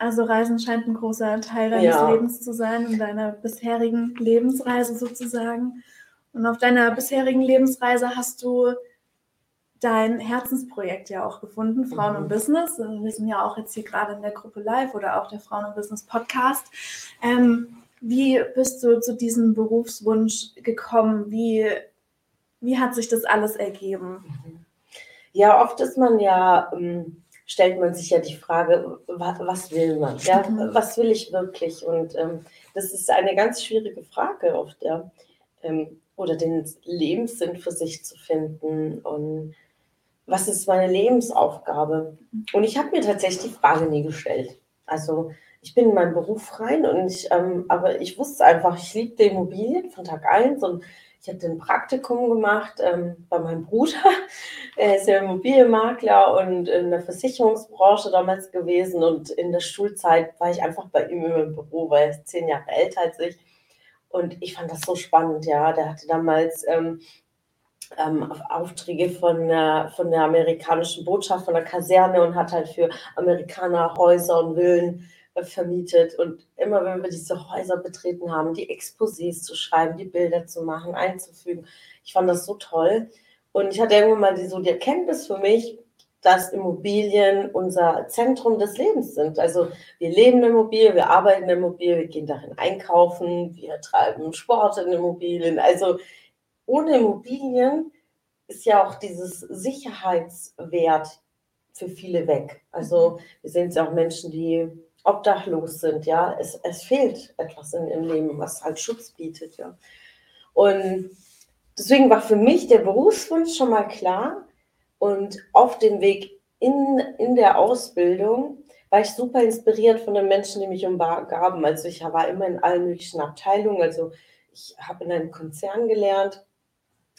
[0.00, 2.10] Also Reisen scheint ein großer Teil deines ja.
[2.10, 5.84] Lebens zu sein und deiner bisherigen Lebensreise sozusagen.
[6.32, 8.72] Und auf deiner bisherigen Lebensreise hast du
[9.78, 12.22] dein Herzensprojekt ja auch gefunden, Frauen mhm.
[12.22, 12.78] und Business.
[12.78, 15.66] Wir sind ja auch jetzt hier gerade in der Gruppe Live oder auch der Frauen
[15.66, 16.68] und Business Podcast.
[17.20, 21.30] Ähm, wie bist du zu diesem Berufswunsch gekommen?
[21.30, 21.66] Wie,
[22.62, 24.24] wie hat sich das alles ergeben?
[25.32, 30.16] Ja, oft ist man ja ähm, stellt man sich ja die Frage, was, will man?
[30.18, 31.84] Ja, was will ich wirklich?
[31.84, 35.10] Und ähm, das ist eine ganz schwierige Frage oft, ja.
[35.64, 39.56] Ähm, oder den Lebenssinn für sich zu finden und
[40.26, 42.16] was ist meine Lebensaufgabe?
[42.52, 44.56] Und ich habe mir tatsächlich die Frage nie gestellt.
[44.86, 48.94] Also ich bin in meinem Beruf rein und ich, ähm, aber ich wusste einfach, ich
[48.94, 50.84] liebte Immobilien von Tag eins und
[51.22, 53.92] ich hatte ein Praktikum gemacht ähm, bei meinem Bruder.
[54.76, 59.02] Er ist ja Immobilienmakler und in der Versicherungsbranche damals gewesen.
[59.02, 62.48] Und in der Schulzeit war ich einfach bei ihm im Büro, weil er ist zehn
[62.48, 63.36] Jahre älter als ich.
[64.08, 65.72] Und ich fand das so spannend, ja.
[65.72, 67.00] Der hatte damals ähm,
[67.98, 72.88] ähm, Aufträge von der, von der amerikanischen Botschaft, von der Kaserne und hat halt für
[73.16, 75.10] Amerikaner Häuser und Villen
[75.42, 76.18] vermietet.
[76.18, 80.62] Und immer wenn wir diese Häuser betreten haben, die Exposés zu schreiben, die Bilder zu
[80.62, 81.66] machen, einzufügen,
[82.04, 83.10] ich fand das so toll.
[83.52, 85.78] Und ich hatte irgendwann mal die, so die Erkenntnis für mich,
[86.22, 89.38] dass Immobilien unser Zentrum des Lebens sind.
[89.38, 94.32] Also wir leben in Immobilien, wir arbeiten in Immobilien, wir gehen darin einkaufen, wir treiben
[94.32, 95.58] Sport in Immobilien.
[95.58, 95.98] Also
[96.66, 97.90] ohne Immobilien
[98.48, 101.20] ist ja auch dieses Sicherheitswert
[101.72, 102.62] für viele weg.
[102.70, 104.68] Also wir sehen es ja auch Menschen, die
[105.04, 106.36] obdachlos sind, ja.
[106.38, 109.76] Es, es fehlt etwas in ihrem Leben, was halt Schutz bietet, ja.
[110.52, 111.10] Und
[111.78, 114.46] deswegen war für mich der Berufswunsch schon mal klar.
[114.98, 118.58] Und auf dem Weg in, in der Ausbildung
[118.90, 121.64] war ich super inspiriert von den Menschen, die mich umgaben.
[121.64, 123.80] Also ich war immer in allen möglichen Abteilungen.
[123.80, 124.12] Also
[124.52, 126.44] ich habe in einem Konzern gelernt,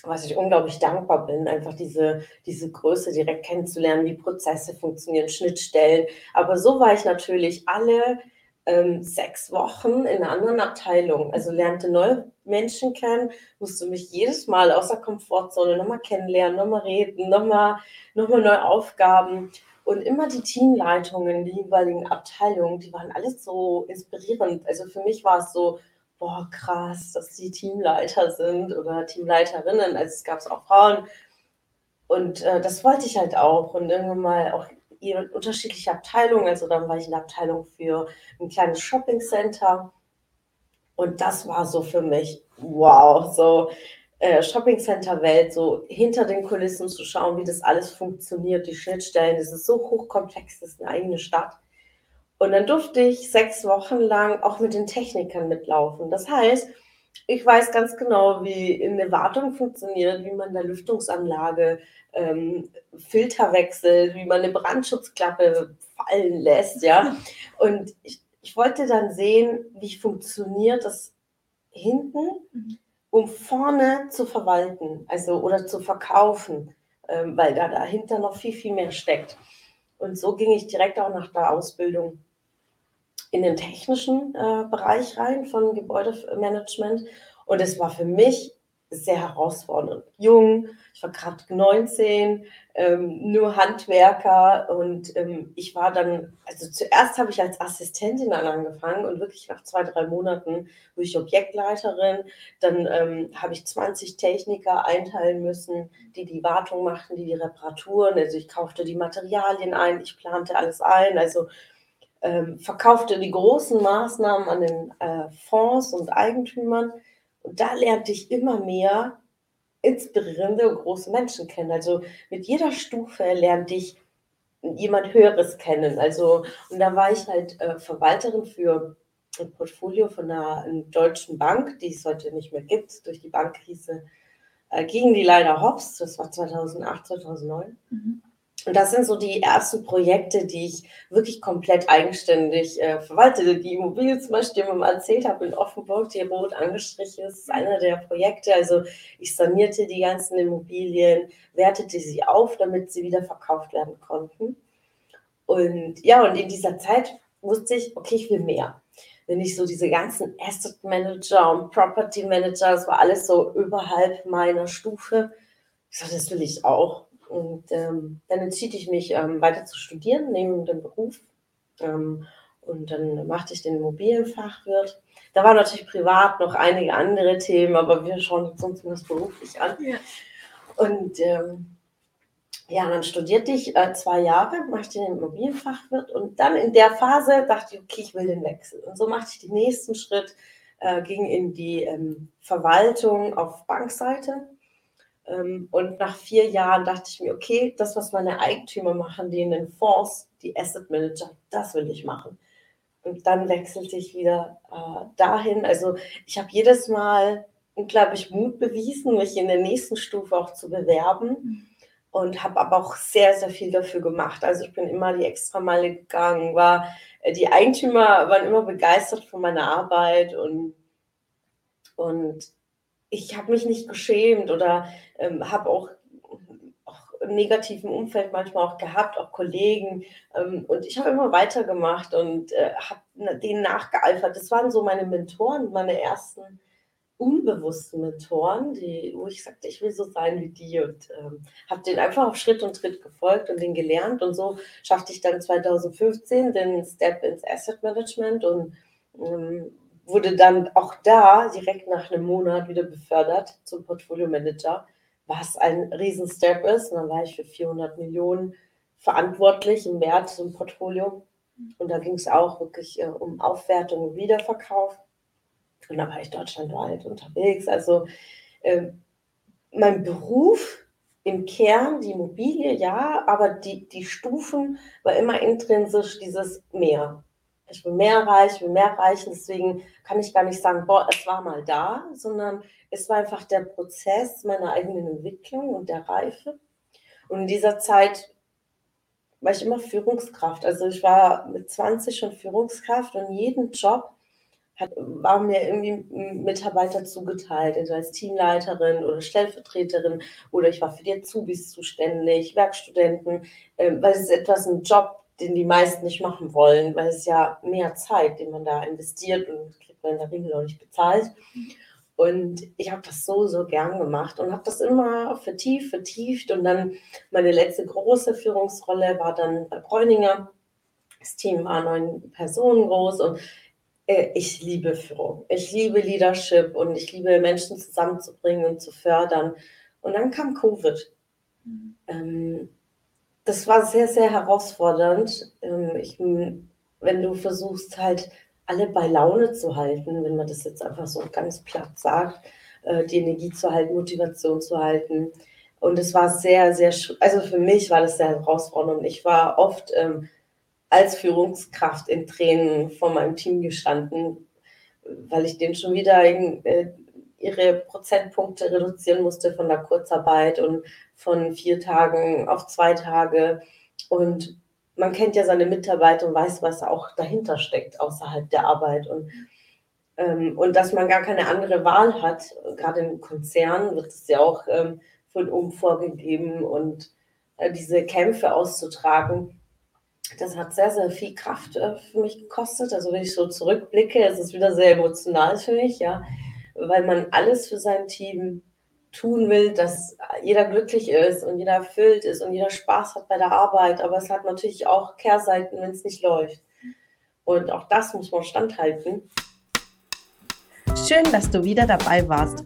[0.04, 6.08] was ich unglaublich dankbar bin, einfach diese, diese Größe direkt kennenzulernen, wie Prozesse funktionieren, Schnittstellen.
[6.34, 8.20] Aber so war ich natürlich alle
[8.66, 11.34] ähm, sechs Wochen in einer anderen Abteilung.
[11.34, 16.82] Also lernte neue Menschen kennen, musste mich jedes Mal aus der Komfortzone nochmal kennenlernen, nochmal
[16.82, 17.78] reden, nochmal
[18.14, 19.52] noch neue Aufgaben.
[19.84, 24.66] Und immer die Teamleitungen, die jeweiligen Abteilungen, die waren alles so inspirierend.
[24.68, 25.80] Also für mich war es so,
[26.22, 29.98] boah, krass, dass die Teamleiter sind oder Teamleiterinnen.
[29.98, 31.08] Also es gab es auch Frauen.
[32.06, 33.74] Und äh, das wollte ich halt auch.
[33.74, 34.68] Und irgendwann mal auch
[35.34, 36.48] unterschiedliche Abteilungen.
[36.48, 38.08] Also dann war ich in der Abteilung für
[38.40, 39.92] ein kleines Shopping Center.
[40.96, 43.72] Und das war so für mich, wow, so
[44.20, 48.76] äh, Shopping Center Welt, so hinter den Kulissen zu schauen, wie das alles funktioniert, die
[48.76, 51.58] Schnittstellen, das ist so hochkomplex, das ist eine eigene Stadt.
[52.42, 56.10] Und dann durfte ich sechs Wochen lang auch mit den Technikern mitlaufen.
[56.10, 56.70] Das heißt,
[57.28, 61.82] ich weiß ganz genau, wie eine Wartung funktioniert, wie man eine Lüftungsanlage
[62.14, 67.16] ähm, Filter wechselt, wie man eine Brandschutzklappe fallen lässt, ja.
[67.60, 71.14] Und ich, ich wollte dann sehen, wie funktioniert das
[71.70, 72.80] hinten, mhm.
[73.12, 76.74] um vorne zu verwalten, also oder zu verkaufen,
[77.08, 79.38] ähm, weil da dahinter noch viel, viel mehr steckt.
[80.00, 82.18] Und so ging ich direkt auch nach der Ausbildung
[83.32, 87.06] in den technischen äh, Bereich rein von Gebäudemanagement.
[87.46, 88.54] Und es war für mich
[88.92, 90.04] sehr herausfordernd.
[90.18, 97.18] Jung, ich war gerade 19, ähm, nur Handwerker und ähm, ich war dann, also zuerst
[97.18, 102.26] habe ich als Assistentin angefangen und wirklich nach zwei, drei Monaten wurde ich Objektleiterin.
[102.60, 108.20] Dann ähm, habe ich 20 Techniker einteilen müssen, die die Wartung machten, die die Reparaturen.
[108.20, 111.18] Also ich kaufte die Materialien ein, ich plante alles ein.
[111.18, 111.48] Also
[112.22, 116.94] ähm, verkaufte die großen Maßnahmen an den äh, Fonds und Eigentümern.
[117.42, 119.20] Und da lernte ich immer mehr
[119.82, 121.72] inspirierende große Menschen kennen.
[121.72, 123.98] Also mit jeder Stufe lernte ich
[124.62, 125.98] jemand Höheres kennen.
[125.98, 128.96] Also, und da war ich halt äh, Verwalterin für
[129.40, 133.06] ein Portfolio von einer, einer, deutschen Bank, die es heute nicht mehr gibt.
[133.08, 134.04] Durch die Bankkrise
[134.70, 135.98] äh, gingen die leider hops.
[135.98, 137.78] Das war 2008, 2009.
[137.90, 138.22] Mhm.
[138.66, 143.60] Und das sind so die ersten Projekte, die ich wirklich komplett eigenständig äh, verwalte.
[143.60, 147.40] Die Immobilie zum Beispiel, die ich mal erzählt habe in Offenburg, die rot angestrichen ist,
[147.40, 148.54] ist einer der Projekte.
[148.54, 148.84] Also
[149.18, 154.56] ich sanierte die ganzen Immobilien, wertete sie auf, damit sie wieder verkauft werden konnten.
[155.46, 158.82] Und ja, und in dieser Zeit wusste ich, okay, ich will mehr.
[159.28, 164.26] Wenn ich so diese ganzen Asset Manager und Property Manager, das war alles so überhalb
[164.26, 165.32] meiner Stufe.
[165.90, 167.08] Ich so, das will ich auch.
[167.32, 171.22] Und ähm, dann entschied ich mich, ähm, weiter zu studieren, neben dem Beruf.
[171.80, 172.28] Ähm,
[172.60, 175.02] und dann machte ich den Immobilienfachwirt.
[175.34, 179.78] Da waren natürlich privat noch einige andere Themen, aber wir schauen uns uns beruflich an.
[179.80, 179.96] Ja.
[180.76, 181.78] Und ähm,
[182.68, 187.46] ja, dann studierte ich äh, zwei Jahre, machte den Immobilienfachwirt und dann in der Phase
[187.48, 188.82] dachte ich, okay, ich will den Wechsel.
[188.82, 190.36] Und so machte ich den nächsten Schritt,
[190.80, 194.50] äh, ging in die ähm, Verwaltung auf Bankseite
[195.26, 199.52] und nach vier Jahren dachte ich mir, okay, das, was meine Eigentümer machen, die in
[199.52, 202.38] den Fonds, die Asset Manager, das will ich machen.
[203.04, 205.66] Und dann wechselte ich wieder äh, dahin.
[205.66, 205.96] Also
[206.26, 207.46] ich habe jedes Mal
[207.76, 211.68] unglaublich Mut bewiesen, mich in der nächsten Stufe auch zu bewerben.
[212.12, 214.44] Und habe aber auch sehr, sehr viel dafür gemacht.
[214.44, 219.40] Also ich bin immer die Extrameile gegangen, war, äh, die Eigentümer waren immer begeistert von
[219.40, 220.76] meiner Arbeit und,
[221.96, 222.52] und
[223.12, 224.88] ich habe mich nicht geschämt oder
[225.20, 225.90] ähm, habe auch,
[226.86, 230.06] auch im negativen Umfeld manchmal auch gehabt, auch Kollegen.
[230.34, 233.02] Ähm, und ich habe immer weitergemacht und äh, habe
[233.40, 234.36] denen nachgeeifert.
[234.36, 236.60] Das waren so meine Mentoren, meine ersten
[237.18, 241.84] unbewussten Mentoren, die, wo ich sagte, ich will so sein wie die und ähm, habe
[241.84, 245.40] den einfach auf Schritt und Tritt gefolgt und den gelernt und so schaffte ich dann
[245.40, 248.74] 2015 den Step ins Asset Management und
[249.20, 249.72] ähm,
[250.12, 254.86] wurde dann auch da direkt nach einem Monat wieder befördert zum Portfolio Manager,
[255.28, 256.92] was ein Riesenstep ist.
[256.92, 258.56] Und dann war ich für 400 Millionen
[258.98, 261.26] verantwortlich im Wert zum Portfolio.
[261.78, 264.98] Und da ging es auch wirklich äh, um Aufwertung und Wiederverkauf.
[265.90, 267.68] Und da war ich deutschlandweit unterwegs.
[267.68, 268.08] Also
[268.62, 268.88] äh,
[269.72, 270.86] mein Beruf
[271.24, 277.24] im Kern, die Immobilie, ja, aber die, die Stufen war immer intrinsisch dieses Mehr
[277.72, 279.32] ich will mehr erreichen, ich will mehr erreichen.
[279.32, 283.44] Deswegen kann ich gar nicht sagen, boah, es war mal da, sondern es war einfach
[283.46, 286.60] der Prozess meiner eigenen Entwicklung und der Reife.
[287.30, 288.34] Und in dieser Zeit
[289.40, 290.66] war ich immer Führungskraft.
[290.66, 294.12] Also ich war mit 20 schon Führungskraft und jeden Job
[294.76, 300.22] hat, war mir irgendwie ein Mitarbeiter zugeteilt, also als Teamleiterin oder Stellvertreterin
[300.52, 303.46] oder ich war für die Azubis zuständig, Werkstudenten,
[303.78, 307.26] äh, weil es ist etwas ein Job, den die meisten nicht machen wollen, weil es
[307.26, 310.80] ja mehr Zeit, den man da investiert und kriegt man in der Regel auch nicht
[310.80, 311.32] bezahlt.
[312.16, 316.52] Und ich habe das so, so gern gemacht und habe das immer vertieft, vertieft.
[316.52, 316.94] Und dann
[317.32, 320.52] meine letzte große Führungsrolle war dann bei Bräuninger.
[321.20, 323.40] Das Team war neun Personen groß und
[324.06, 325.46] äh, ich liebe Führung.
[325.50, 329.56] Ich liebe Leadership und ich liebe Menschen zusammenzubringen und zu fördern.
[330.02, 331.12] Und dann kam Covid.
[331.64, 331.96] Mhm.
[332.08, 332.70] Ähm,
[333.46, 335.52] das war sehr, sehr herausfordernd.
[335.62, 338.30] Ähm, ich, wenn du versuchst, halt
[338.66, 342.46] alle bei Laune zu halten, wenn man das jetzt einfach so ganz platt sagt,
[342.84, 345.32] äh, die Energie zu halten, Motivation zu halten.
[345.80, 349.06] Und es war sehr, sehr, also für mich war das sehr herausfordernd.
[349.06, 350.30] Ich war oft ähm,
[350.90, 354.48] als Führungskraft in Tränen vor meinem Team gestanden,
[355.04, 356.92] weil ich denen schon wieder in, äh,
[357.42, 360.84] ihre Prozentpunkte reduzieren musste von der Kurzarbeit und
[361.16, 363.62] von vier Tagen auf zwei Tage.
[364.10, 364.58] Und
[364.96, 369.08] man kennt ja seine Mitarbeiter und weiß, was auch dahinter steckt, außerhalb der Arbeit.
[369.08, 369.32] Und,
[370.18, 372.44] ähm, und dass man gar keine andere Wahl hat,
[372.78, 377.12] gerade im Konzern wird es ja auch ähm, von oben vorgegeben und
[377.58, 379.60] äh, diese Kämpfe auszutragen.
[380.40, 382.94] Das hat sehr, sehr viel Kraft äh, für mich gekostet.
[382.94, 386.22] Also wenn ich so zurückblicke, ist es wieder sehr emotional für mich, ja
[386.76, 388.64] weil man alles für sein Team
[389.12, 393.38] tun will, dass jeder glücklich ist und jeder erfüllt ist und jeder Spaß hat bei
[393.38, 394.02] der Arbeit.
[394.02, 396.62] Aber es hat natürlich auch Kehrseiten, wenn es nicht läuft.
[397.44, 399.30] Und auch das muss man standhalten.
[401.08, 402.66] Schön, dass du wieder dabei warst.